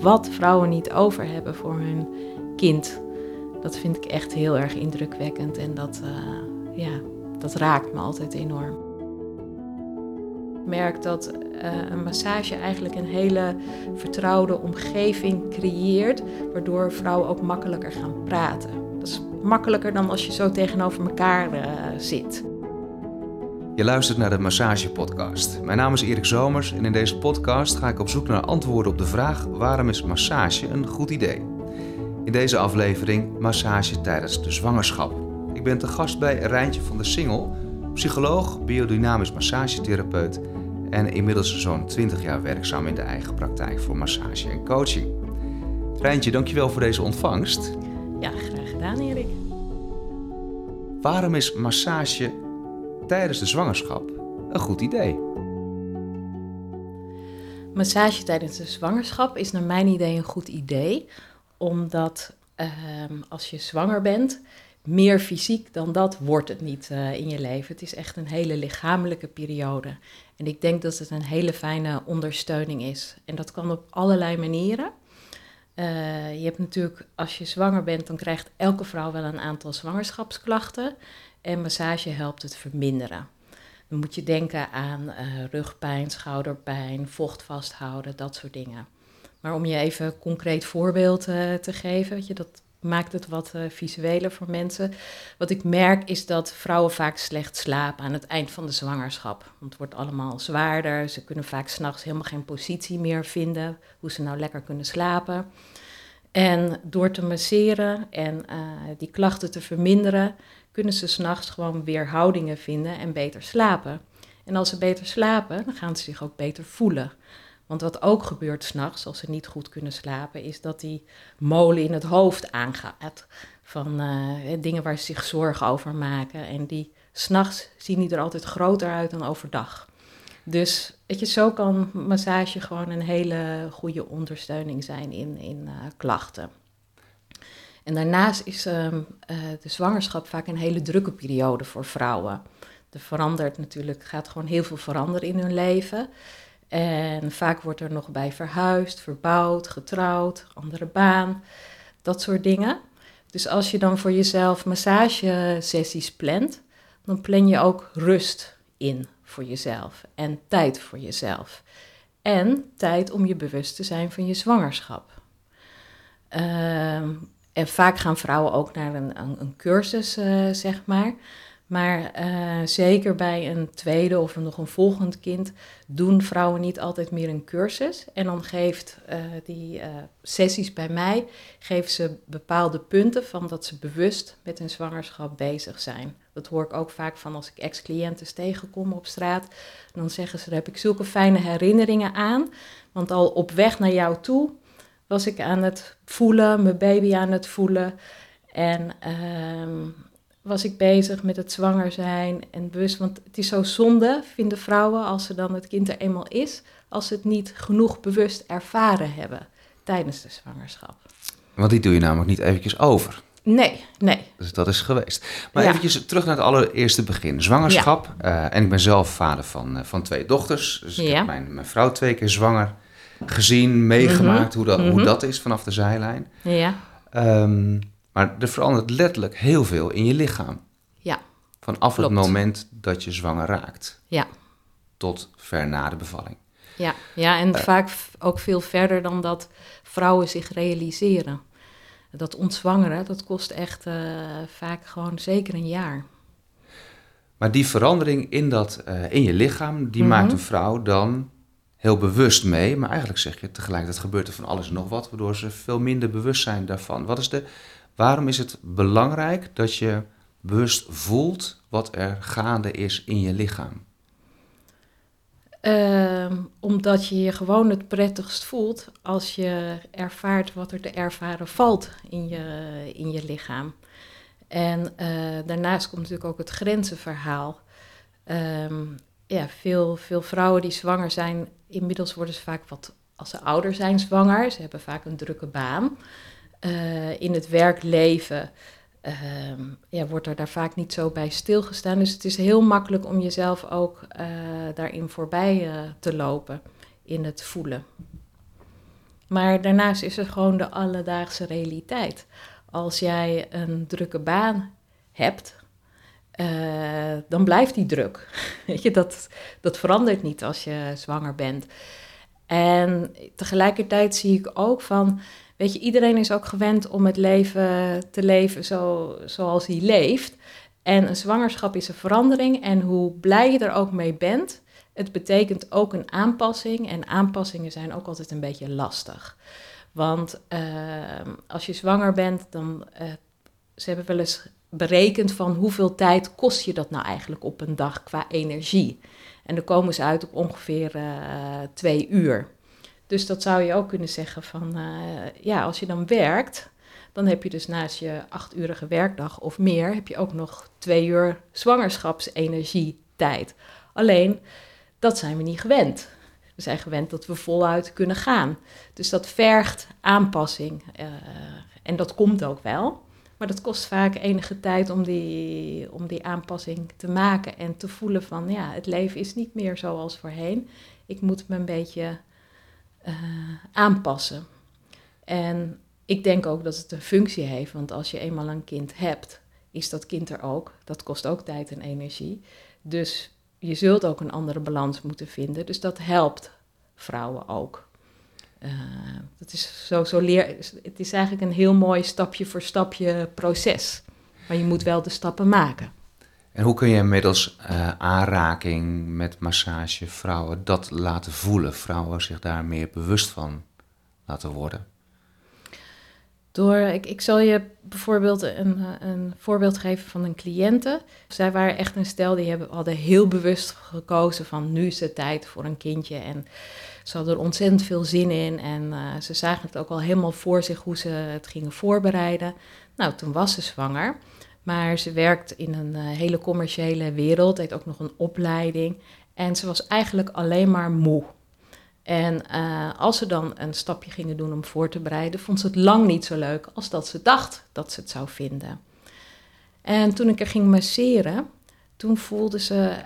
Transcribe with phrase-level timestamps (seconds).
[0.00, 2.08] wat vrouwen niet over hebben voor hun
[2.56, 3.00] kind.
[3.60, 7.00] Dat vind ik echt heel erg indrukwekkend en dat, uh, ja,
[7.38, 8.76] dat raakt me altijd enorm.
[10.60, 11.32] Ik merk dat
[11.62, 13.54] uh, een massage eigenlijk een hele
[13.94, 16.22] vertrouwde omgeving creëert,
[16.52, 18.70] waardoor vrouwen ook makkelijker gaan praten.
[18.98, 21.60] Dat is makkelijker dan als je zo tegenover elkaar uh,
[21.96, 22.44] zit.
[23.78, 25.60] Je luistert naar de Massage Podcast.
[25.62, 28.92] Mijn naam is Erik Zomers en in deze podcast ga ik op zoek naar antwoorden
[28.92, 31.42] op de vraag: waarom is massage een goed idee?
[32.24, 35.12] In deze aflevering massage tijdens de zwangerschap.
[35.52, 37.56] Ik ben te gast bij Rijntje van der Singel,
[37.94, 40.40] psycholoog, biodynamisch massagetherapeut
[40.90, 45.06] en inmiddels zo'n 20 jaar werkzaam in de eigen praktijk voor massage en coaching.
[46.00, 47.72] Rijntje, dankjewel voor deze ontvangst.
[48.20, 49.26] Ja, graag gedaan Erik.
[51.00, 52.46] Waarom is massage
[53.08, 54.10] tijdens de zwangerschap
[54.50, 55.18] een goed idee?
[57.74, 61.08] Massage tijdens de zwangerschap is naar mijn idee een goed idee,
[61.56, 62.66] omdat uh,
[63.28, 64.40] als je zwanger bent,
[64.84, 67.72] meer fysiek dan dat wordt het niet uh, in je leven.
[67.72, 69.96] Het is echt een hele lichamelijke periode.
[70.36, 73.16] En ik denk dat het een hele fijne ondersteuning is.
[73.24, 74.90] En dat kan op allerlei manieren.
[75.74, 79.72] Uh, je hebt natuurlijk, als je zwanger bent, dan krijgt elke vrouw wel een aantal
[79.72, 80.96] zwangerschapsklachten.
[81.40, 83.28] En massage helpt het verminderen.
[83.88, 88.86] Dan moet je denken aan uh, rugpijn, schouderpijn, vocht vasthouden, dat soort dingen.
[89.40, 93.28] Maar om je even een concreet voorbeeld uh, te geven, weet je, dat maakt het
[93.28, 94.92] wat uh, visueler voor mensen.
[95.38, 99.52] Wat ik merk is dat vrouwen vaak slecht slapen aan het eind van de zwangerschap.
[99.58, 101.08] Want het wordt allemaal zwaarder.
[101.08, 103.78] Ze kunnen vaak s'nachts helemaal geen positie meer vinden.
[103.98, 105.46] Hoe ze nou lekker kunnen slapen.
[106.30, 108.44] En door te masseren en
[108.98, 110.34] die klachten te verminderen,
[110.72, 114.00] kunnen ze s'nachts gewoon weer houdingen vinden en beter slapen.
[114.44, 117.12] En als ze beter slapen, dan gaan ze zich ook beter voelen.
[117.66, 121.04] Want wat ook gebeurt s'nachts, als ze niet goed kunnen slapen, is dat die
[121.38, 123.26] molen in het hoofd aangaat.
[123.62, 126.46] Van uh, dingen waar ze zich zorgen over maken.
[126.46, 129.88] En die s'nachts zien die er altijd groter uit dan overdag.
[130.44, 135.72] Dus weet je, zo kan massage gewoon een hele goede ondersteuning zijn in, in uh,
[135.96, 136.50] klachten.
[137.88, 139.00] En daarnaast is uh, uh,
[139.60, 142.42] de zwangerschap vaak een hele drukke periode voor vrouwen.
[142.90, 146.08] Er verandert natuurlijk, gaat gewoon heel veel veranderen in hun leven.
[146.68, 151.42] En vaak wordt er nog bij verhuisd, verbouwd, getrouwd, andere baan,
[152.02, 152.80] dat soort dingen.
[153.30, 156.62] Dus als je dan voor jezelf massagesessies plant,
[157.04, 161.62] dan plan je ook rust in voor jezelf en tijd voor jezelf.
[162.22, 165.22] En tijd om je bewust te zijn van je zwangerschap.
[166.36, 167.08] Uh,
[167.58, 171.14] en vaak gaan vrouwen ook naar een, een, een cursus, uh, zeg maar.
[171.66, 175.52] Maar uh, zeker bij een tweede of nog een volgend kind
[175.86, 178.04] doen vrouwen niet altijd meer een cursus.
[178.14, 179.80] En dan geeft uh, die
[180.22, 181.26] sessies bij mij,
[181.58, 186.16] geven ze bepaalde punten van dat ze bewust met hun zwangerschap bezig zijn.
[186.32, 189.46] Dat hoor ik ook vaak van als ik ex-cliënten tegenkom op straat.
[189.92, 192.48] Dan zeggen ze, daar heb ik zulke fijne herinneringen aan.
[192.92, 194.50] Want al op weg naar jou toe
[195.08, 197.98] was ik aan het voelen, mijn baby aan het voelen.
[198.52, 199.86] En uh,
[200.42, 202.96] was ik bezig met het zwanger zijn en bewust.
[202.96, 206.62] Want het is zo zonde, vinden vrouwen, als ze dan het kind er eenmaal is,
[206.88, 209.46] als ze het niet genoeg bewust ervaren hebben
[209.84, 210.94] tijdens de zwangerschap.
[211.54, 213.22] Want die doe je namelijk niet eventjes over.
[213.42, 214.20] Nee, nee.
[214.36, 215.26] Dus dat is geweest.
[215.52, 215.68] Maar ja.
[215.68, 217.42] eventjes terug naar het allereerste begin.
[217.42, 218.14] Zwangerschap.
[218.20, 218.46] Ja.
[218.48, 220.80] Uh, en ik ben zelf vader van, uh, van twee dochters.
[220.84, 221.16] Dus ik ja.
[221.16, 222.74] heb mijn, mijn vrouw twee keer zwanger
[223.26, 224.76] gezien, meegemaakt mm-hmm.
[224.76, 226.30] hoe, dat, hoe dat is vanaf de zijlijn.
[226.42, 226.74] Ja.
[227.14, 227.80] Um,
[228.12, 230.60] maar er verandert letterlijk heel veel in je lichaam.
[230.98, 231.20] Ja.
[231.60, 232.10] Vanaf Klopt.
[232.14, 234.02] het moment dat je zwanger raakt.
[234.06, 234.26] Ja.
[234.96, 236.36] Tot ver na de bevalling.
[236.76, 239.48] Ja, ja en uh, vaak ook veel verder dan dat
[239.82, 241.40] vrouwen zich realiseren.
[242.10, 243.94] Dat ontzwangeren, dat kost echt uh,
[244.56, 246.04] vaak gewoon zeker een jaar.
[247.36, 250.20] Maar die verandering in, dat, uh, in je lichaam, die mm-hmm.
[250.20, 251.30] maakt een vrouw dan
[251.78, 252.76] heel bewust mee.
[252.76, 255.80] Maar eigenlijk zeg je tegelijkertijd gebeurt er van alles en nog wat, waardoor ze veel
[255.80, 257.04] minder bewust zijn daarvan.
[257.04, 257.44] Wat is de,
[257.94, 260.02] waarom is het belangrijk dat je
[260.40, 263.86] bewust voelt wat er gaande is in je lichaam?
[265.62, 271.48] Uh, omdat je je gewoon het prettigst voelt als je ervaart wat er te ervaren
[271.48, 272.44] valt in je,
[272.94, 273.74] in je lichaam.
[274.48, 277.60] En uh, daarnaast komt natuurlijk ook het grenzenverhaal.
[278.24, 278.96] Um,
[279.26, 283.74] ja, veel, veel vrouwen die zwanger zijn, inmiddels worden ze vaak wat, als ze ouder
[283.74, 284.50] zijn, zwanger.
[284.50, 285.98] Ze hebben vaak een drukke baan.
[286.60, 288.50] Uh, in het werkleven
[289.02, 289.12] uh,
[289.88, 291.98] ja, wordt er daar vaak niet zo bij stilgestaan.
[291.98, 294.26] Dus het is heel makkelijk om jezelf ook uh,
[294.74, 296.62] daarin voorbij te lopen,
[297.02, 297.84] in het voelen.
[299.26, 302.26] Maar daarnaast is er gewoon de alledaagse realiteit.
[302.70, 304.74] Als jij een drukke baan
[305.12, 305.56] hebt,
[306.40, 308.28] uh, dan blijft die druk.
[308.66, 309.28] Weet je, dat,
[309.60, 311.66] dat verandert niet als je zwanger bent.
[312.46, 315.20] En tegelijkertijd zie ik ook van,
[315.56, 320.36] weet je, iedereen is ook gewend om het leven te leven zo, zoals hij leeft.
[320.82, 324.62] En een zwangerschap is een verandering en hoe blij je er ook mee bent,
[324.98, 326.90] het betekent ook een aanpassing.
[326.90, 329.36] En aanpassingen zijn ook altijd een beetje lastig.
[329.92, 330.60] Want uh,
[331.46, 333.08] als je zwanger bent, dan, uh,
[333.74, 337.76] ze hebben wel eens berekend van hoeveel tijd kost je dat nou eigenlijk op een
[337.76, 338.98] dag qua energie.
[339.44, 341.02] En dan komen ze uit op ongeveer uh,
[341.74, 342.48] twee uur.
[343.06, 344.76] Dus dat zou je ook kunnen zeggen van,
[345.40, 346.70] ja, als je dan werkt,
[347.12, 351.06] dan heb je dus naast je achtuurige werkdag of meer, heb je ook nog twee
[351.06, 353.54] uur zwangerschapsenergietijd.
[353.92, 354.40] Alleen,
[354.98, 356.08] dat zijn we niet gewend.
[356.54, 358.58] We zijn gewend dat we voluit kunnen gaan.
[358.92, 360.82] Dus dat vergt aanpassing.
[361.00, 361.06] Uh,
[361.82, 363.06] en dat komt ook wel.
[363.38, 367.88] Maar dat kost vaak enige tijd om die, om die aanpassing te maken en te
[367.88, 370.68] voelen van ja, het leven is niet meer zoals voorheen.
[371.06, 372.18] Ik moet me een beetje
[373.06, 373.14] uh,
[373.72, 374.46] aanpassen.
[375.24, 378.98] En ik denk ook dat het een functie heeft, want als je eenmaal een kind
[378.98, 379.40] hebt,
[379.70, 380.74] is dat kind er ook.
[380.84, 382.40] Dat kost ook tijd en energie.
[382.82, 385.66] Dus je zult ook een andere balans moeten vinden.
[385.66, 386.50] Dus dat helpt
[386.94, 387.87] vrouwen ook.
[388.62, 388.70] Uh,
[389.38, 394.02] dat is zo, zo leer, het is eigenlijk een heel mooi stapje voor stapje proces.
[394.48, 395.92] Maar je moet wel de stappen maken.
[396.52, 401.74] En hoe kun je middels uh, aanraking met massage vrouwen dat laten voelen?
[401.74, 403.62] Vrouwen zich daar meer bewust van
[404.26, 404.86] laten worden?
[406.58, 411.00] Door, ik, ik zal je bijvoorbeeld een, een voorbeeld geven van een cliënte.
[411.28, 415.14] Zij waren echt een stel die hebben, hadden heel bewust gekozen van nu is het
[415.14, 416.16] tijd voor een kindje.
[416.16, 416.46] En
[417.02, 420.32] ze hadden er ontzettend veel zin in en uh, ze zagen het ook al helemaal
[420.32, 422.54] voor zich hoe ze het gingen voorbereiden.
[422.96, 424.16] Nou, toen was ze zwanger.
[424.62, 428.96] Maar ze werkt in een uh, hele commerciële wereld, deed ook nog een opleiding.
[429.34, 431.24] En ze was eigenlijk alleen maar moe.
[432.08, 435.66] En uh, als ze dan een stapje gingen doen om voor te bereiden, vond ze
[435.66, 438.80] het lang niet zo leuk als dat ze dacht dat ze het zou vinden.
[439.82, 441.50] En toen ik er ging masseren,
[441.96, 442.96] toen voelde ze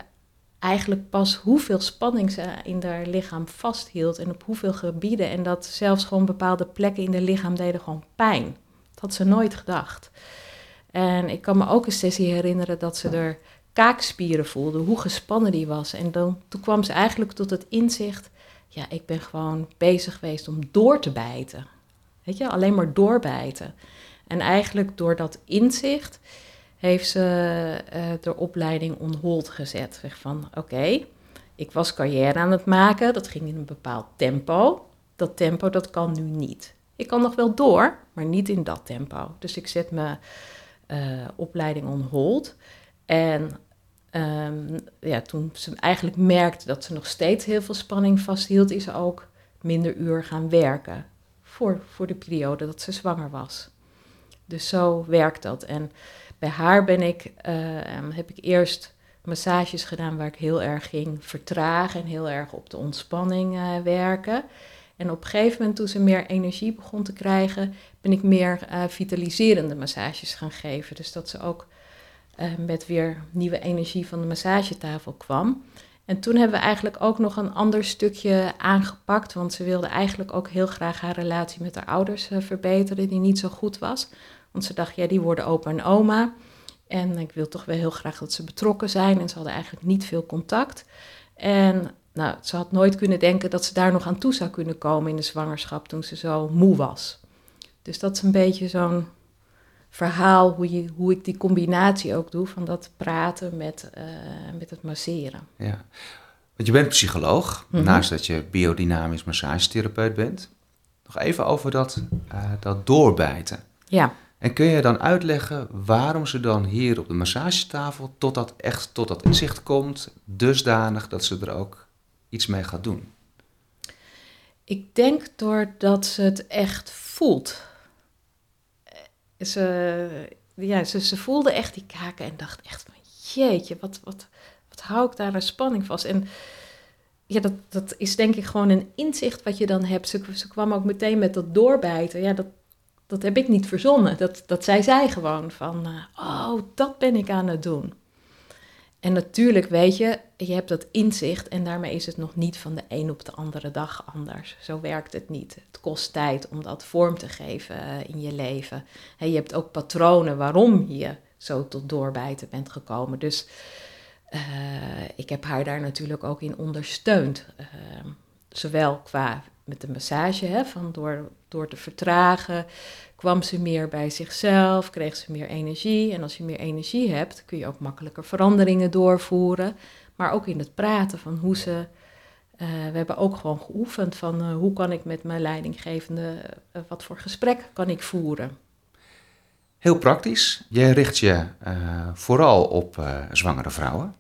[0.59, 5.31] eigenlijk pas hoeveel spanning ze in haar lichaam vasthield en op hoeveel gebieden.
[5.31, 8.45] En dat zelfs gewoon bepaalde plekken in haar lichaam deden gewoon pijn.
[8.91, 10.11] Dat had ze nooit gedacht.
[10.91, 13.39] En ik kan me ook een sessie herinneren dat ze er
[13.73, 15.93] kaakspieren voelde, hoe gespannen die was.
[15.93, 18.31] En dan, toen kwam ze eigenlijk tot het inzicht
[18.75, 21.67] ja, ik ben gewoon bezig geweest om door te bijten.
[22.25, 23.75] Weet je, alleen maar doorbijten.
[24.27, 26.21] En eigenlijk door dat inzicht
[26.77, 29.99] heeft ze uh, de opleiding on hold gezet.
[30.01, 31.05] Zeg van, oké,
[31.55, 34.87] ik was carrière aan het maken, dat ging in een bepaald tempo.
[35.17, 36.75] Dat tempo, dat kan nu niet.
[36.97, 39.35] Ik kan nog wel door, maar niet in dat tempo.
[39.39, 40.19] Dus ik zet mijn
[40.89, 42.57] uh, opleiding on hold.
[43.07, 43.51] En
[44.17, 48.85] Um, ja, toen ze eigenlijk merkte dat ze nog steeds heel veel spanning vasthield, is
[48.85, 49.29] ze ook
[49.61, 51.07] minder uur gaan werken.
[51.43, 53.69] Voor, voor de periode dat ze zwanger was.
[54.45, 55.63] Dus zo werkt dat.
[55.63, 55.93] En
[56.39, 57.53] bij haar ben ik, uh,
[58.15, 58.95] heb ik eerst
[59.25, 63.81] massages gedaan waar ik heel erg ging vertragen en heel erg op de ontspanning uh,
[63.81, 64.45] werken.
[64.97, 68.59] En op een gegeven moment, toen ze meer energie begon te krijgen, ben ik meer
[68.73, 70.97] uh, vitaliserende massages gaan geven.
[70.97, 71.67] Dus dat ze ook
[72.43, 75.65] uh, met weer nieuwe energie van de massagetafel kwam.
[76.05, 80.35] En toen hebben we eigenlijk ook nog een ander stukje aangepakt, want ze wilde eigenlijk
[80.35, 84.09] ook heel graag haar relatie met haar ouders uh, verbeteren, die niet zo goed was.
[84.51, 86.35] Want ze dacht, ja, die worden opa en oma.
[86.87, 89.21] En ik wil toch wel heel graag dat ze betrokken zijn.
[89.21, 90.85] En ze hadden eigenlijk niet veel contact.
[91.35, 94.79] En nou, ze had nooit kunnen denken dat ze daar nog aan toe zou kunnen
[94.79, 97.21] komen in de zwangerschap toen ze zo moe was.
[97.83, 99.07] Dus dat is een beetje zo'n
[99.93, 104.05] verhaal hoe, je, hoe ik die combinatie ook doe van dat praten met, uh,
[104.59, 105.41] met het masseren.
[105.57, 105.85] Ja,
[106.57, 107.89] want je bent psycholoog, mm -hmm.
[107.89, 110.49] naast dat je biodynamisch massagetherapeut bent.
[111.05, 112.03] Nog even over dat,
[112.35, 113.59] uh, dat doorbijten.
[113.85, 114.15] Ja.
[114.39, 118.95] En kun je dan uitleggen waarom ze dan hier op de massagetafel tot dat echt
[118.95, 121.87] tot dat inzicht komt, dusdanig dat ze er ook
[122.29, 123.13] iets mee gaat doen?
[124.65, 127.63] Ik denk doordat ze het echt voelt
[129.47, 130.09] ze,
[130.55, 132.95] ja, ze, ze voelde echt die kaken en dacht echt van
[133.35, 134.27] jeetje, wat, wat,
[134.69, 136.05] wat hou ik daar een spanning vast.
[136.05, 136.29] En
[137.27, 140.09] ja, dat, dat is denk ik gewoon een inzicht wat je dan hebt.
[140.09, 142.21] Ze, ze kwam ook meteen met dat doorbijten.
[142.21, 142.47] Ja, dat,
[143.07, 144.17] dat heb ik niet verzonnen.
[144.17, 147.93] Dat, dat zei zij gewoon van, uh, oh, dat ben ik aan het doen.
[149.01, 152.75] En natuurlijk, weet je, je hebt dat inzicht en daarmee is het nog niet van
[152.75, 154.57] de een op de andere dag anders.
[154.61, 155.55] Zo werkt het niet.
[155.55, 158.85] Het kost tijd om dat vorm te geven eh, in je leven.
[159.19, 163.19] En je hebt ook patronen waarom je zo tot doorbijten bent gekomen.
[163.19, 163.47] Dus
[164.35, 164.41] uh,
[165.17, 167.47] ik heb haar daar natuurlijk ook in ondersteund.
[167.61, 167.67] Uh,
[168.49, 172.67] zowel qua met de massage, hè, van door, door te vertragen,
[173.17, 176.13] kwam ze meer bij zichzelf, kreeg ze meer energie.
[176.13, 179.77] En als je meer energie hebt, kun je ook makkelijker veranderingen doorvoeren.
[180.23, 181.87] Maar ook in het praten van hoe ze.
[182.57, 186.83] Uh, we hebben ook gewoon geoefend van uh, hoe kan ik met mijn leidinggevende, uh,
[186.89, 188.59] wat voor gesprek kan ik voeren.
[189.79, 190.65] Heel praktisch.
[190.69, 191.47] Jij richt je
[192.15, 194.15] vooral op zwangere vrouwen.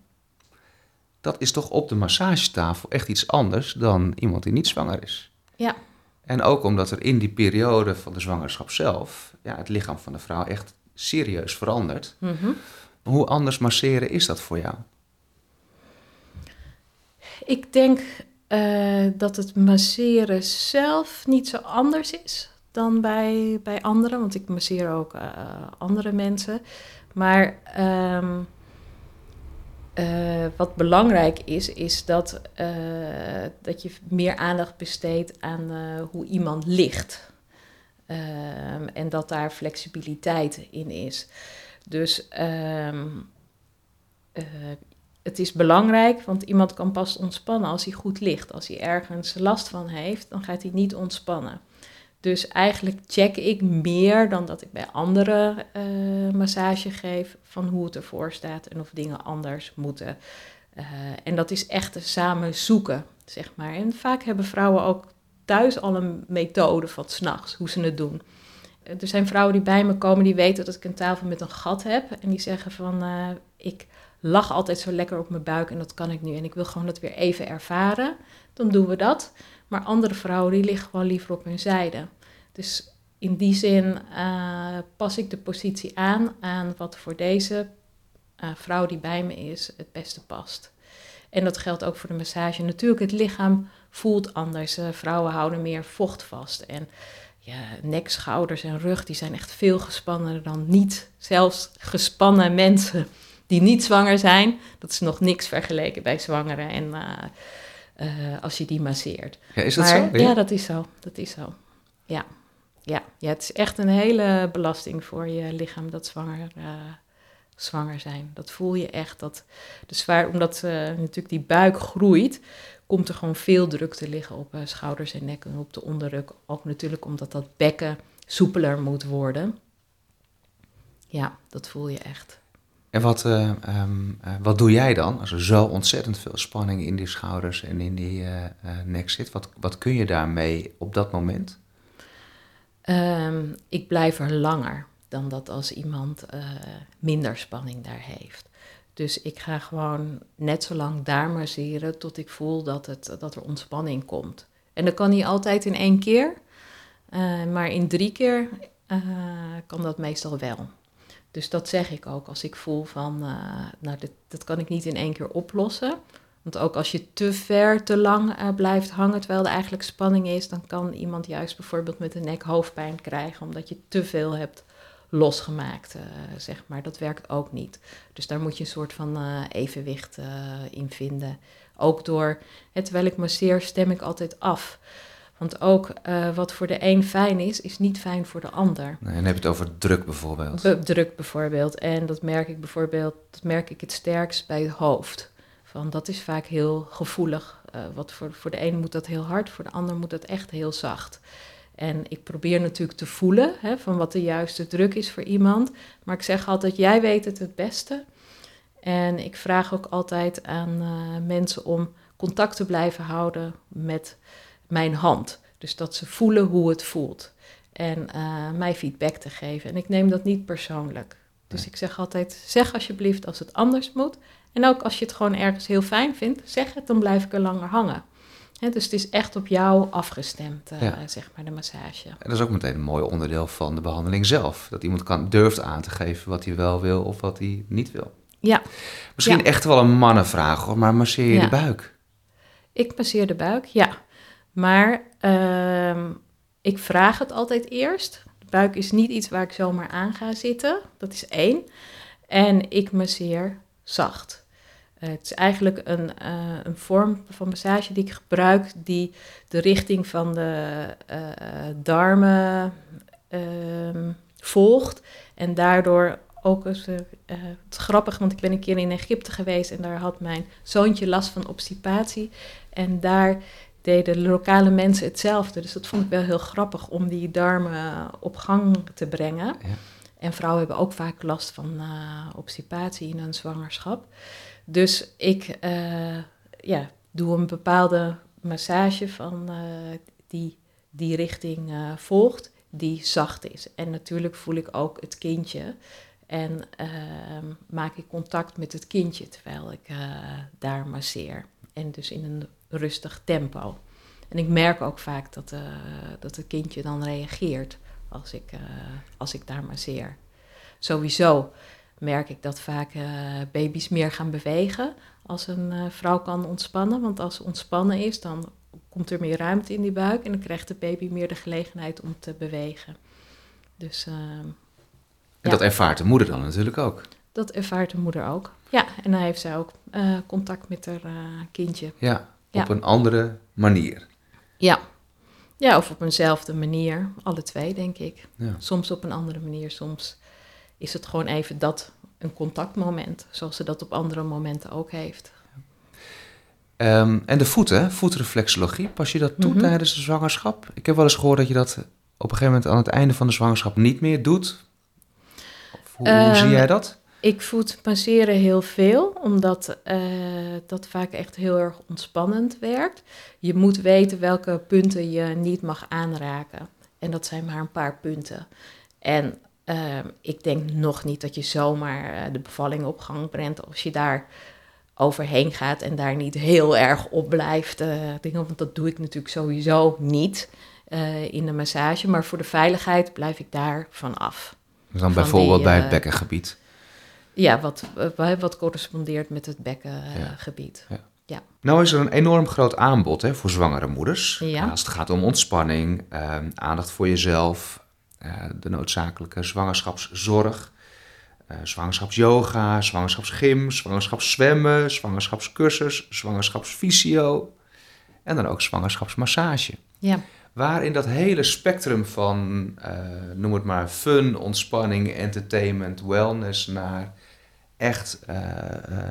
[1.20, 5.32] Dat is toch op de massagetafel echt iets anders dan iemand die niet zwanger is.
[5.56, 5.74] Ja.
[6.24, 10.12] En ook omdat er in die periode van de zwangerschap zelf ja, het lichaam van
[10.12, 12.16] de vrouw echt serieus verandert.
[12.18, 12.56] Mm -hmm.
[13.02, 14.74] Hoe anders masseren is dat voor jou?
[17.44, 18.00] Ik denk
[18.48, 24.48] uh, dat het masseren zelf niet zo anders is dan bij, bij anderen, want ik
[24.48, 25.22] masseer ook uh,
[25.78, 26.60] andere mensen.
[27.12, 27.58] Maar
[28.16, 28.48] um,
[29.94, 32.40] uh, wat belangrijk is, is dat,
[33.60, 35.70] dat je meer aandacht besteedt aan
[36.10, 37.30] hoe iemand ligt.
[38.06, 41.28] Um, en dat daar flexibiliteit in is.
[41.88, 43.30] Dus um,
[45.22, 48.52] het is belangrijk, want iemand kan pas ontspannen als hij goed ligt.
[48.52, 51.60] Als hij ergens last van heeft, dan gaat hij niet ontspannen.
[52.20, 57.84] Dus eigenlijk check ik meer dan dat ik bij andere uh, massage geef van hoe
[57.84, 60.16] het ervoor staat en of dingen anders moeten.
[60.76, 60.84] Uh,
[61.24, 63.74] en dat is echt samen zoeken, zeg maar.
[63.74, 65.04] En vaak hebben vrouwen ook
[65.44, 68.22] thuis al een methode van s'nachts, hoe ze het doen.
[68.82, 71.50] Er zijn vrouwen die bij me komen die weten dat ik een tafel met een
[71.50, 72.10] gat heb.
[72.20, 73.04] En die zeggen van,
[73.56, 73.86] ik
[74.24, 76.36] lag altijd zo lekker op mijn buik en dat kan ik nu.
[76.36, 78.16] En ik wil gewoon dat weer even ervaren.
[78.52, 79.32] Dan doen we dat.
[79.68, 82.06] Maar andere vrouwen die liggen gewoon liever op hun zijde.
[82.52, 82.88] Dus
[83.18, 87.68] in die zin uh, pas ik de positie aan aan wat voor deze
[88.44, 90.72] uh, vrouw die bij me is het beste past.
[91.30, 92.62] En dat geldt ook voor de massage.
[92.62, 94.78] Natuurlijk, het lichaam voelt anders.
[94.78, 96.60] Uh, vrouwen houden meer vocht vast.
[96.60, 96.88] En
[97.82, 103.06] nek, schouders en rug die zijn echt veel gespanner dan niet zelfs gespannen mensen
[103.52, 104.60] die niet zwanger zijn.
[104.78, 109.38] Dat is nog niks vergeleken bij zwangeren en uh, uh, als je die masseert.
[109.54, 110.18] Ja, is dat maar, zo?
[110.18, 110.28] Ja?
[110.28, 110.86] ja, dat is zo.
[111.00, 111.54] Dat is zo.
[112.04, 112.24] Ja.
[112.82, 113.02] Ja.
[113.18, 116.64] ja, het is echt een hele belasting voor je lichaam dat zwanger, uh,
[117.56, 118.30] zwanger zijn.
[118.34, 119.18] Dat voel je echt.
[119.18, 119.44] Dat,
[119.86, 122.40] de zwaar, omdat natuurlijk die buik groeit,
[122.86, 126.24] komt er gewoon veel druk te liggen op schouders en nek en op de onderrug.
[126.46, 129.58] Ook natuurlijk omdat dat bekken soepeler moet worden.
[131.06, 132.41] Ja, dat voel je echt.
[132.92, 136.82] En wat, uh, um, uh, wat doe jij dan als er zo ontzettend veel spanning
[136.82, 138.44] in die schouders en in die uh,
[138.84, 139.30] nek zit?
[139.30, 141.58] Wat, wat kun je daarmee op dat moment?
[142.84, 146.26] Um, ik blijf er langer dan dat als iemand
[146.98, 148.48] minder spanning daar heeft.
[148.94, 153.34] Dus ik ga gewoon net zo lang daar masseren tot ik voel dat, het, dat
[153.34, 154.46] er ontspanning komt.
[154.72, 156.32] En dat kan niet altijd in één keer,
[157.52, 158.48] maar in drie keer
[159.66, 160.68] kan dat meestal wel.
[161.32, 164.68] Dus dat zeg ik ook als ik voel van, uh, nou, dit, dat kan ik
[164.68, 165.98] niet in één keer oplossen.
[166.42, 170.28] Want ook als je te ver, te lang uh, blijft hangen terwijl er eigenlijk spanning
[170.28, 174.36] is, dan kan iemand juist bijvoorbeeld met de nek hoofdpijn krijgen, omdat je te veel
[174.36, 174.64] hebt
[175.08, 176.02] losgemaakt, uh,
[176.36, 176.82] zeg maar.
[176.82, 177.78] Dat werkt ook niet.
[178.12, 180.18] Dus daar moet je een soort van evenwicht
[180.70, 181.38] in vinden.
[181.76, 182.38] Ook door,
[182.72, 184.78] terwijl ik masseer, stem ik altijd af.
[185.42, 188.96] Want ook uh, wat voor de een fijn is, is niet fijn voor de ander.
[189.00, 190.62] Nee, en heb je het over druk bijvoorbeeld.
[190.62, 191.78] Be druk bijvoorbeeld.
[191.78, 195.32] En dat merk ik bijvoorbeeld, dat merk ik het sterkst bij het hoofd.
[195.62, 197.62] Van dat is vaak heel gevoelig.
[197.74, 200.24] Uh, wat voor, voor de een moet dat heel hard, voor de ander moet dat
[200.24, 201.20] echt heel zacht.
[201.74, 205.70] En ik probeer natuurlijk te voelen hè, van wat de juiste druk is voor iemand.
[206.04, 208.04] Maar ik zeg altijd, jij weet het het beste.
[208.80, 214.16] En ik vraag ook altijd aan uh, mensen om contact te blijven houden met
[214.72, 215.40] mijn hand.
[215.58, 217.32] Dus dat ze voelen hoe het voelt.
[217.72, 219.70] En uh, mij feedback te geven.
[219.70, 221.16] En ik neem dat niet persoonlijk.
[221.48, 221.68] Dus nee.
[221.68, 224.16] ik zeg altijd: zeg alsjeblieft als het anders moet.
[224.52, 227.32] En ook als je het gewoon ergens heel fijn vindt, zeg het, dan blijf ik
[227.32, 228.04] er langer hangen.
[228.58, 231.06] He, dus het is echt op jou afgestemd, uh, ja.
[231.06, 232.08] zeg maar, de massage.
[232.08, 234.66] En dat is ook meteen een mooi onderdeel van de behandeling zelf.
[234.70, 237.90] Dat iemand kan, durft aan te geven wat hij wel wil of wat hij niet
[237.90, 238.12] wil.
[238.40, 238.62] Ja.
[239.14, 239.44] Misschien ja.
[239.44, 241.40] echt wel een mannenvraag hoor, maar masseer je Ja.
[241.40, 241.94] de buik?
[242.72, 243.98] Ik masseer de buik, ja.
[244.52, 246.10] Maar uh,
[246.60, 248.22] ik vraag het altijd eerst.
[248.38, 250.80] De buik is niet iets waar ik zomaar aan ga zitten.
[250.98, 251.62] Dat is één.
[252.26, 254.46] En ik masseer zacht.
[254.98, 259.12] het is eigenlijk een, eh, een vorm van massage die ik gebruik die
[259.48, 261.16] de richting van de uh,
[261.76, 262.72] darmen
[263.28, 265.02] ehm, volgt.
[265.34, 269.82] En daardoor ook eens, het grappig, want ik ben een keer in Egypte geweest en
[269.82, 272.30] daar had mijn zoontje last van obstipatie.
[272.70, 273.42] En daar
[273.82, 275.60] deden de lokale mensen hetzelfde.
[275.60, 279.46] Dus dat vond ik wel heel grappig om die darmen op gang te brengen.
[279.46, 279.74] Ja.
[280.18, 284.06] En vrouwen hebben ook vaak last van uh, obstipatie in hun zwangerschap.
[284.64, 286.18] Dus ik uh,
[286.60, 289.56] ja, doe een bepaalde massage van uh,
[290.26, 290.60] die
[290.94, 293.74] die richting volgt, die zacht is.
[293.74, 295.74] En natuurlijk voel ik ook het kindje.
[296.26, 299.88] En ehm, maak ik contact met het kindje terwijl ik
[300.58, 301.46] daar masseer.
[301.72, 303.78] En dus in een rustig tempo.
[304.28, 305.60] En ik merk ook vaak dat, uh,
[306.18, 308.60] dat het kindje dan reageert als ik, uh,
[309.16, 310.16] als ik daar masseer.
[310.78, 311.52] Sowieso
[311.98, 317.00] merk ik dat vaak uh, baby's meer gaan bewegen als een vrouw kan ontspannen.
[317.00, 318.52] Want als ze ontspannen is, dan
[318.88, 322.00] komt er meer ruimte in die buik en dan krijgt de baby meer de gelegenheid
[322.00, 322.96] om te bewegen.
[323.76, 324.56] Dus, en
[325.40, 325.50] ja.
[325.50, 327.02] dat ervaart de moeder dan natuurlijk ook.
[327.32, 328.52] Dat ervaart de moeder ook.
[328.72, 329.70] Ja, en dan heeft zij ook
[330.26, 331.92] contact met haar kindje.
[331.98, 334.06] Ja, op een andere manier.
[334.56, 334.80] Ja.
[335.56, 337.12] ja, of op eenzelfde manier.
[337.22, 338.28] Alle twee, denk ik.
[338.36, 338.54] Ja.
[338.58, 340.16] Soms op een andere manier, soms
[340.78, 343.26] is het gewoon even dat, een contactmoment.
[343.30, 345.32] Zoals ze dat op andere momenten ook heeft.
[346.76, 349.68] Um, en de voeten, voetreflexologie, pas je dat toe mm -hmm.
[349.68, 350.66] tijdens de zwangerschap?
[350.74, 351.78] Ik heb wel eens gehoord dat je dat
[352.16, 354.64] op een gegeven moment aan het einde van de zwangerschap niet meer doet.
[355.72, 357.00] Of hoe, um, hoe zie jij dat?
[357.22, 359.96] Ik voed masseren heel veel, omdat uh,
[360.66, 363.02] dat vaak echt heel erg ontspannend werkt.
[363.38, 366.68] Je moet weten welke punten je niet mag aanraken.
[366.98, 368.46] En dat zijn maar een paar punten.
[368.98, 373.66] En uh, ik denk nog niet dat je zomaar uh, de bevalling op gang brengt
[373.66, 374.26] als je daar
[374.94, 377.78] overheen gaat en daar niet heel erg op blijft.
[378.20, 380.48] dingen, want dat doe ik natuurlijk sowieso niet
[381.30, 382.08] in de massage.
[382.08, 384.56] Maar voor de veiligheid blijf ik daar van af.
[384.90, 386.60] Dan bijvoorbeeld die, bij het bekkengebied.
[387.34, 387.84] Ja, wat,
[388.18, 390.86] uh, wat correspondeert met het bekkengebied.
[390.88, 390.98] Ja.
[391.26, 391.42] ja.
[391.60, 394.38] Nou is er een enorm groot aanbod hè, voor zwangere moeders.
[394.44, 394.68] Ja.
[394.68, 397.84] Als het gaat om ontspanning, uh, aandacht voor jezelf,
[398.26, 400.72] uh, de noodzakelijke zwangerschapszorg,
[401.62, 407.56] zwangerschapsyoga, zwangerschapsgym, zwangerschapszwemmen, zwangerschapscursus, zwangerschapsfysio
[408.22, 409.72] en dan ook zwangerschapsmassage.
[409.98, 410.20] Ja.
[410.52, 412.64] Waar in dat hele spectrum van,
[413.34, 417.14] noem het maar, fun, ontspanning, entertainment, wellness naar
[417.82, 418.36] echt uh,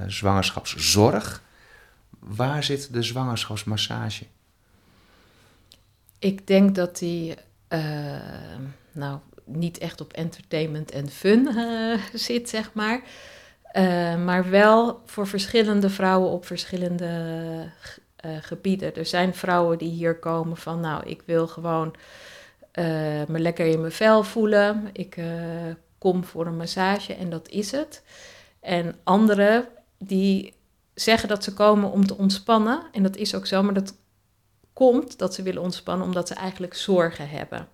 [0.07, 1.41] zwangerschapszorg.
[2.19, 4.25] Waar zit de zwangerschapsmassage?
[6.19, 7.36] Ik denk dat die
[7.69, 8.15] uh,
[8.91, 11.49] nou, niet echt op entertainment en fun
[12.13, 13.01] zit, zeg maar.
[14.17, 17.71] maar wel voor verschillende vrouwen op verschillende
[18.41, 18.95] gebieden.
[18.95, 21.95] Er zijn vrouwen die hier komen van, nou, ik wil gewoon
[23.27, 24.89] me lekker in mijn vel voelen.
[24.93, 25.17] Ik
[25.97, 28.03] kom voor een massage en dat is het.
[28.62, 30.54] En anderen die
[30.93, 32.84] zeggen dat ze komen om te ontspannen.
[32.91, 33.95] En dat is ook zo, maar dat
[34.74, 37.67] komt dat ze willen ontspannen omdat ze eigenlijk zorgen hebben.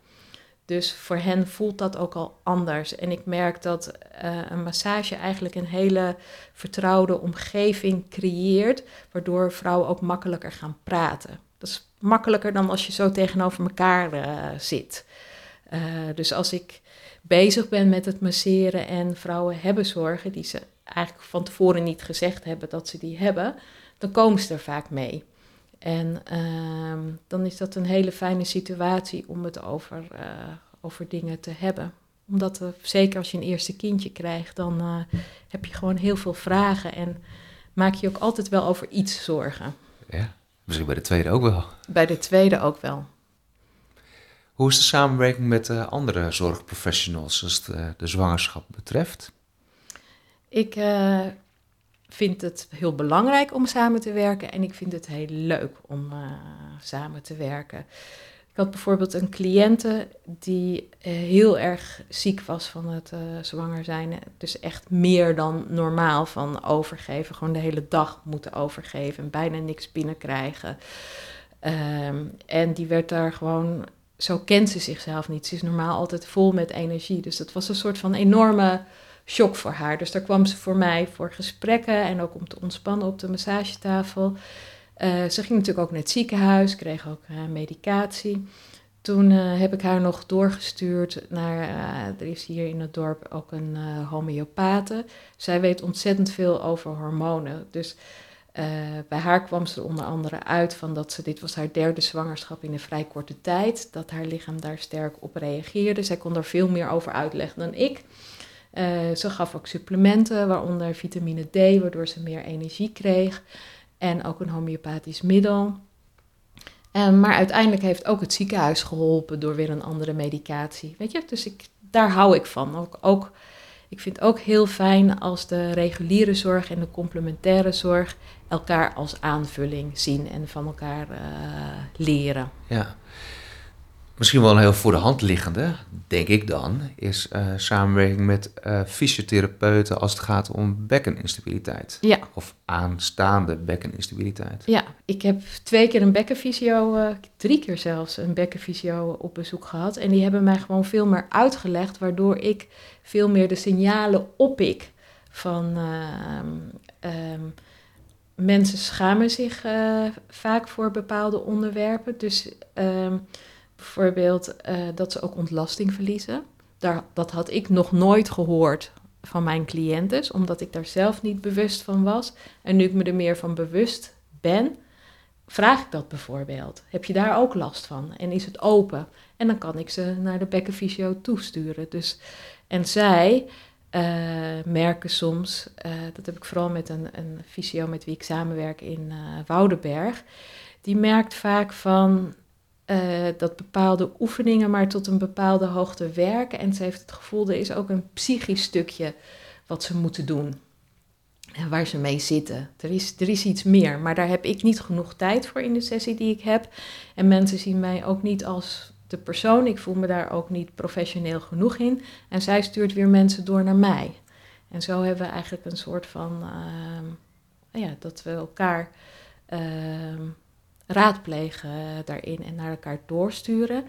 [0.65, 2.95] Dus voor hen voelt dat ook al anders.
[2.95, 3.91] En ik merk dat
[4.23, 6.15] uh, een massage eigenlijk een hele
[6.54, 11.39] vertrouwde omgeving creëert, waardoor vrouwen ook makkelijker gaan praten.
[11.58, 15.06] Dat is makkelijker dan als je zo tegenover elkaar uh, zit.
[15.73, 15.80] Uh,
[16.15, 16.82] dus als ik
[17.21, 20.62] bezig ben met het masseren en vrouwen hebben zorgen die ze
[20.93, 23.56] eigenlijk van tevoren niet gezegd hebben dat ze die hebben,
[23.97, 25.23] dan komen ze er vaak mee.
[25.80, 30.19] En uh, dan is dat een hele fijne situatie om het over, uh,
[30.82, 31.93] over dingen te hebben.
[32.28, 36.15] Omdat, uh, zeker als je een eerste kindje krijgt, dan eh, heb je gewoon heel
[36.15, 37.23] veel vragen en
[37.73, 39.76] maak je ook altijd wel over iets zorgen.
[40.10, 41.65] Ja, misschien bij de tweede ook wel.
[41.88, 43.06] Bij de tweede ook wel.
[44.54, 49.32] Hoe is de samenwerking met andere zorgprofessionals als de, de zwangerschap betreft?
[50.49, 51.25] Ik uh,
[52.07, 56.12] vind het heel belangrijk om samen te werken en ik vind het heel leuk om
[56.12, 56.31] uh,
[56.81, 57.79] samen te werken.
[58.49, 64.19] Ik had bijvoorbeeld een cliënte die uh, heel erg ziek was van het zwanger zijn.
[64.38, 67.36] Dus echt meer dan normaal van overgeven.
[67.36, 70.77] Gewoon de hele dag moeten overgeven en bijna niks binnenkrijgen.
[72.10, 73.86] Um, en die werd daar gewoon
[74.17, 75.47] zo kent ze zichzelf niet.
[75.47, 77.21] Ze is normaal altijd vol met energie.
[77.21, 78.81] Dus dat was een soort van enorme
[79.30, 79.98] shock voor haar.
[79.98, 83.30] Dus daar kwam ze voor mij voor gesprekken en ook om te ontspannen op de
[83.30, 84.34] massagetafel.
[84.98, 88.48] Uh, ze ging natuurlijk ook naar het ziekenhuis, kreeg ook uh, medicatie.
[89.02, 91.70] toen uh, heb ik haar nog doorgestuurd naar,
[92.20, 93.76] er is hier in het dorp ook een
[94.10, 95.06] homeopathe.
[95.36, 97.68] Zij weet ontzettend veel over hormonen.
[97.72, 97.96] Dus
[99.08, 102.63] bij haar kwam ze onder andere uit van dat ze, dit was haar derde zwangerschap
[102.63, 106.04] in een vrij korte tijd, dat haar lichaam daar sterk op reageerde.
[106.04, 108.04] Zij kon er veel meer over uitleggen dan ik.
[109.15, 113.43] Ze gaf ook supplementen, waaronder vitamine D, waardoor ze meer energie kreeg.
[113.97, 115.77] En ook een homeopathisch middel.
[116.91, 120.95] Um, maar uiteindelijk heeft ook het ziekenhuis geholpen door weer een andere medicatie.
[120.97, 122.75] Weet je, dus ik, daar hou ik van.
[122.75, 123.32] Ook, ook,
[123.89, 128.93] ik vind het ook heel fijn als de reguliere zorg en de complementaire zorg elkaar
[128.93, 131.17] als aanvulling zien en van elkaar uh,
[131.95, 132.51] leren.
[132.67, 132.95] Ja.
[134.17, 135.75] Misschien wel een heel voor de hand liggende,
[136.08, 141.97] denk ik dan, is uh, samenwerking met uh, fysiotherapeuten als het gaat om bekkeninstabiliteit.
[142.01, 142.19] Ja.
[142.34, 144.63] Of aanstaande bekkeninstabiliteit.
[144.65, 149.65] Ja, ik heb twee keer een bekkenfysio, uh, drie keer zelfs een bekkenfysio op bezoek
[149.65, 149.97] gehad.
[149.97, 152.67] En die hebben mij gewoon veel meer uitgelegd, waardoor ik
[153.01, 154.91] veel meer de signalen oppik
[155.30, 155.77] van
[156.99, 157.53] um,
[158.36, 159.65] mensen schamen zich
[160.30, 162.17] vaak voor bepaalde onderwerpen.
[162.17, 163.27] Dus um,
[163.78, 166.44] Bijvoorbeeld uh, dat ze ook ontlasting verliezen.
[166.78, 171.42] Daar, dat had ik nog nooit gehoord van mijn cliënten, omdat ik daar zelf niet
[171.42, 172.34] bewust van was.
[172.62, 174.76] En nu ik me er meer van bewust ben,
[175.48, 176.84] vraag ik dat bijvoorbeeld.
[176.90, 178.13] Heb je daar ook last van?
[178.18, 179.08] En is het open?
[179.38, 181.86] En dan kan ik ze naar de bekkenfysio toesturen.
[181.90, 182.20] Dus,
[182.68, 183.46] en zij
[183.92, 184.02] uh,
[184.66, 188.82] merken soms, uh, dat heb ik vooral met een, een fysio met wie ik samenwerk
[188.82, 190.24] in uh, Woudenberg,
[190.82, 192.34] die merkt vaak van,
[192.88, 196.60] uh, dat bepaalde oefeningen maar tot een bepaalde hoogte werken.
[196.60, 199.13] En ze heeft het gevoel, er is ook een psychisch stukje
[199.65, 200.56] wat ze moeten doen.
[201.54, 202.69] En waar ze mee zitten.
[202.80, 205.73] Er is, er is iets meer, maar daar heb ik niet genoeg tijd voor in
[205.73, 206.67] de sessie die ik heb.
[207.15, 209.67] En mensen zien mij ook niet als de persoon.
[209.67, 212.02] Ik voel me daar ook niet professioneel genoeg in.
[212.30, 214.12] En zij stuurt weer mensen door naar mij.
[214.71, 216.43] En zo hebben we eigenlijk een soort van,
[217.73, 218.89] uh, ja, dat we elkaar...
[219.50, 219.60] Uh,
[220.88, 221.71] raadplegen
[222.06, 223.84] daarin en naar elkaar doorsturen.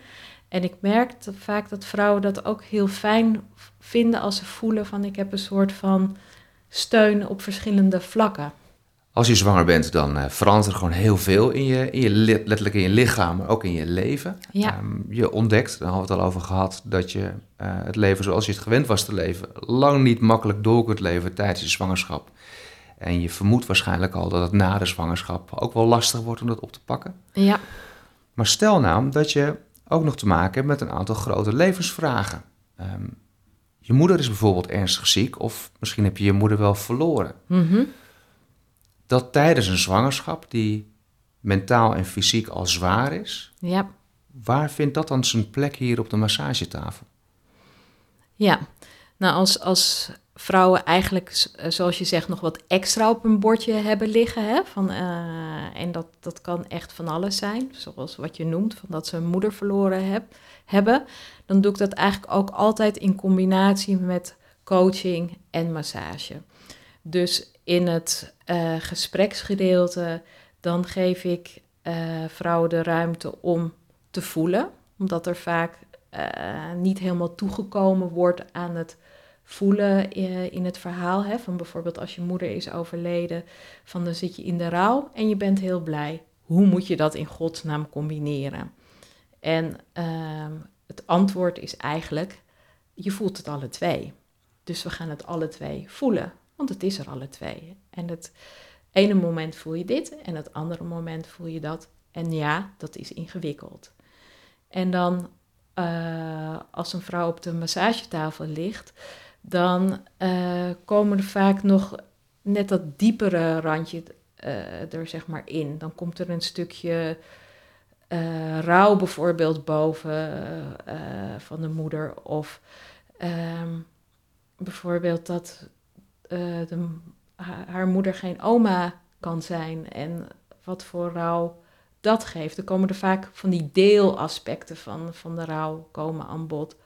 [0.49, 3.41] En ik merk vaak dat vrouwen dat ook heel fijn
[3.81, 6.17] vinden als ze voelen van ik heb een soort van
[6.69, 8.53] steun op verschillende vlakken.
[9.13, 12.11] Als je zwanger bent, dan uh, verandert er gewoon heel veel in je, in je,
[12.11, 14.39] letterlijk in je lichaam, maar ook in je leven.
[14.53, 14.79] Ja.
[14.79, 17.27] Um, je ontdekt, daar hadden we het al over gehad, dat je uh,
[17.59, 21.35] het leven zoals je het gewend was te leven, lang niet makkelijk door kunt leven
[21.35, 22.31] tijdens je zwangerschap.
[22.99, 26.47] En je vermoedt waarschijnlijk al dat het na de zwangerschap ook wel lastig wordt om
[26.47, 27.15] dat op te pakken.
[27.33, 27.61] Ja.
[28.35, 29.57] Maar stel nou dat je
[29.89, 32.43] ook nog te maken hebt met een aantal grote levensvragen.
[32.81, 33.17] Um,
[33.79, 37.35] je moeder is bijvoorbeeld ernstig ziek of misschien heb je je moeder wel verloren.
[37.47, 37.87] Mm -hmm.
[39.07, 40.93] Dat tijdens een zwangerschap die
[41.41, 43.53] mentaal en fysiek al zwaar is.
[43.59, 43.91] Ja.
[44.45, 47.07] Waar vindt dat dan zijn plek hier op de massagetafel?
[48.35, 48.59] Ja,
[49.17, 54.09] nou als, als vrouwen eigenlijk, zoals je zegt, nog wat extra op een bordje hebben
[54.09, 54.45] liggen.
[54.45, 54.65] Hè?
[54.65, 58.89] Van, uh, en dat, dat kan echt van alles zijn, zoals wat je noemt, van
[58.89, 60.23] dat ze een moeder verloren heb,
[60.65, 61.05] hebben.
[61.47, 66.41] Dan doe ik dat eigenlijk ook altijd in combinatie met coaching en massage.
[67.03, 70.23] Dus in het uh, gespreksgedeelte,
[70.61, 71.63] dan geef ik
[72.29, 73.73] vrouwen de ruimte om
[74.11, 75.79] te voelen, omdat er vaak
[76.77, 78.97] niet helemaal toegekomen wordt aan het
[79.51, 80.11] voelen
[80.51, 81.25] in het verhaal.
[81.25, 83.45] Hè, van bijvoorbeeld als je moeder is overleden,
[83.85, 86.23] van dan zit je in de rouw en je bent heel blij.
[86.43, 88.73] Hoe moet je dat in godsnaam combineren?
[89.41, 90.47] En uh,
[90.87, 92.43] het antwoord is eigenlijk,
[92.95, 94.13] je voelt het alle twee.
[94.65, 97.77] Dus we gaan het alle twee voelen, want het is er alle twee.
[97.91, 98.33] En het
[98.93, 101.89] ene moment voel je dit en het andere moment voel je dat.
[102.11, 103.93] En ja, dat is ingewikkeld.
[104.69, 105.31] En dan,
[105.75, 108.93] uh, als een vrouw op de massagetafel ligt,
[109.49, 111.97] dan uh, komen er vaak nog
[112.43, 114.03] net dat diepere randje
[114.45, 115.79] uh, er zeg maar in.
[115.79, 117.17] Dan komt er een stukje
[118.09, 120.77] uh, rouw bijvoorbeeld boven
[121.39, 122.15] van de moeder.
[122.23, 122.61] Of
[123.23, 123.87] um,
[124.57, 125.69] bijvoorbeeld dat
[126.29, 126.89] de,
[127.35, 130.29] haar, haar moeder geen oma kan zijn en
[130.65, 131.63] wat voor rouw
[132.01, 132.57] dat geeft.
[132.57, 136.77] Dan komen er vaak van die deelaspecten van, van de rouw komen aan bod.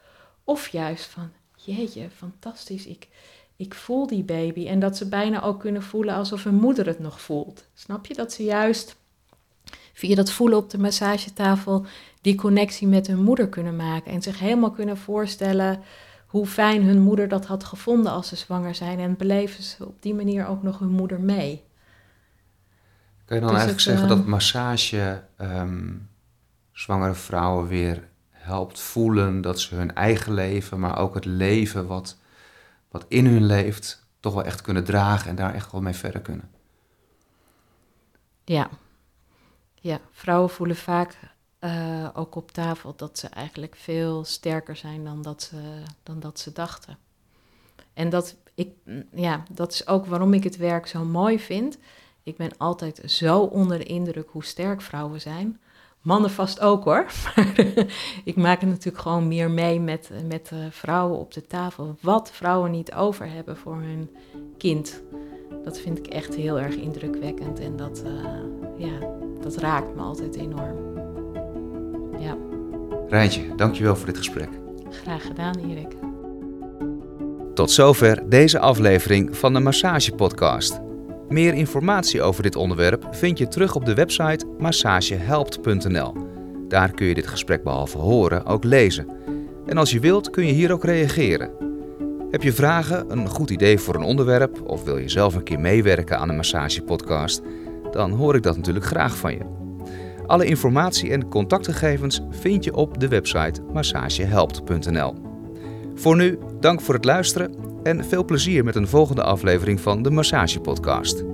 [0.44, 1.33] Of juist van,
[1.64, 3.09] jeetje, fantastisch, ik,
[3.57, 4.66] ik voel die baby.
[4.66, 7.64] En dat ze bijna ook kunnen voelen alsof hun moeder het nog voelt.
[7.75, 8.14] Snap je?
[8.14, 8.96] Dat ze juist
[9.92, 11.87] via dat voelen op de massagetafel
[12.20, 14.12] die connectie met hun moeder kunnen maken.
[14.12, 15.81] En zich helemaal kunnen voorstellen
[16.27, 18.98] hoe fijn hun moeder dat had gevonden als ze zwanger zijn.
[18.98, 21.62] En beleven ze op die manier ook nog hun moeder mee.
[23.25, 26.09] Kun je dan dus eigenlijk het, zeggen uh, dat massage um,
[26.72, 28.09] zwangere vrouwen weer
[28.42, 32.16] helpt voelen dat ze hun eigen leven, maar ook het leven wat,
[32.88, 36.20] wat in hun leeft, toch wel echt kunnen dragen en daar echt wel mee verder
[36.20, 36.50] kunnen.
[38.44, 38.70] Ja,
[39.74, 40.00] ja.
[40.11, 41.18] vrouwen voelen vaak
[41.61, 46.38] uh, ook op tafel dat ze eigenlijk veel sterker zijn dan dat ze, dan dat
[46.38, 46.98] ze dachten.
[47.94, 48.70] En dat, ik,
[49.14, 51.78] ja, dat is ook waarom ik het werk zo mooi vind.
[52.22, 55.61] Ik ben altijd zo onder de indruk hoe sterk vrouwen zijn.
[56.03, 57.07] Mannen vast ook hoor.
[57.35, 57.55] Maar
[58.25, 61.97] ik maak het natuurlijk gewoon meer mee met, met uh, vrouwen op de tafel.
[62.01, 64.11] Wat vrouwen niet over hebben voor hun
[64.59, 65.03] kind.
[65.65, 67.61] Dat vind ik echt heel erg indrukwekkend.
[67.61, 69.09] En dat, uh, ja,
[69.41, 70.77] dat raakt me altijd enorm.
[72.19, 72.37] Ja.
[73.09, 74.49] Rijntje, dankjewel voor dit gesprek.
[74.91, 75.97] Graag gedaan, Erik.
[77.55, 80.82] Tot zover deze aflevering van de Massage Podcast.
[81.33, 86.14] Meer informatie over dit onderwerp vind je terug op de website massagehelpt.nl.
[86.68, 89.07] Daar kun je dit gesprek behalve horen ook lezen.
[89.66, 91.51] En als je wilt kun je hier ook reageren.
[92.31, 95.61] Heb je vragen, een goed idee voor een onderwerp of wil je zelf een keer
[95.61, 97.42] meewerken aan een massagepodcast?
[97.90, 99.45] Dan hoor ik dat natuurlijk graag van je.
[100.27, 105.14] Alle informatie en contactgegevens vind je op de website massagehelpt.nl.
[105.95, 110.11] Voor nu, dank voor het luisteren en veel plezier met een volgende aflevering van de
[110.11, 111.32] Massage Podcast.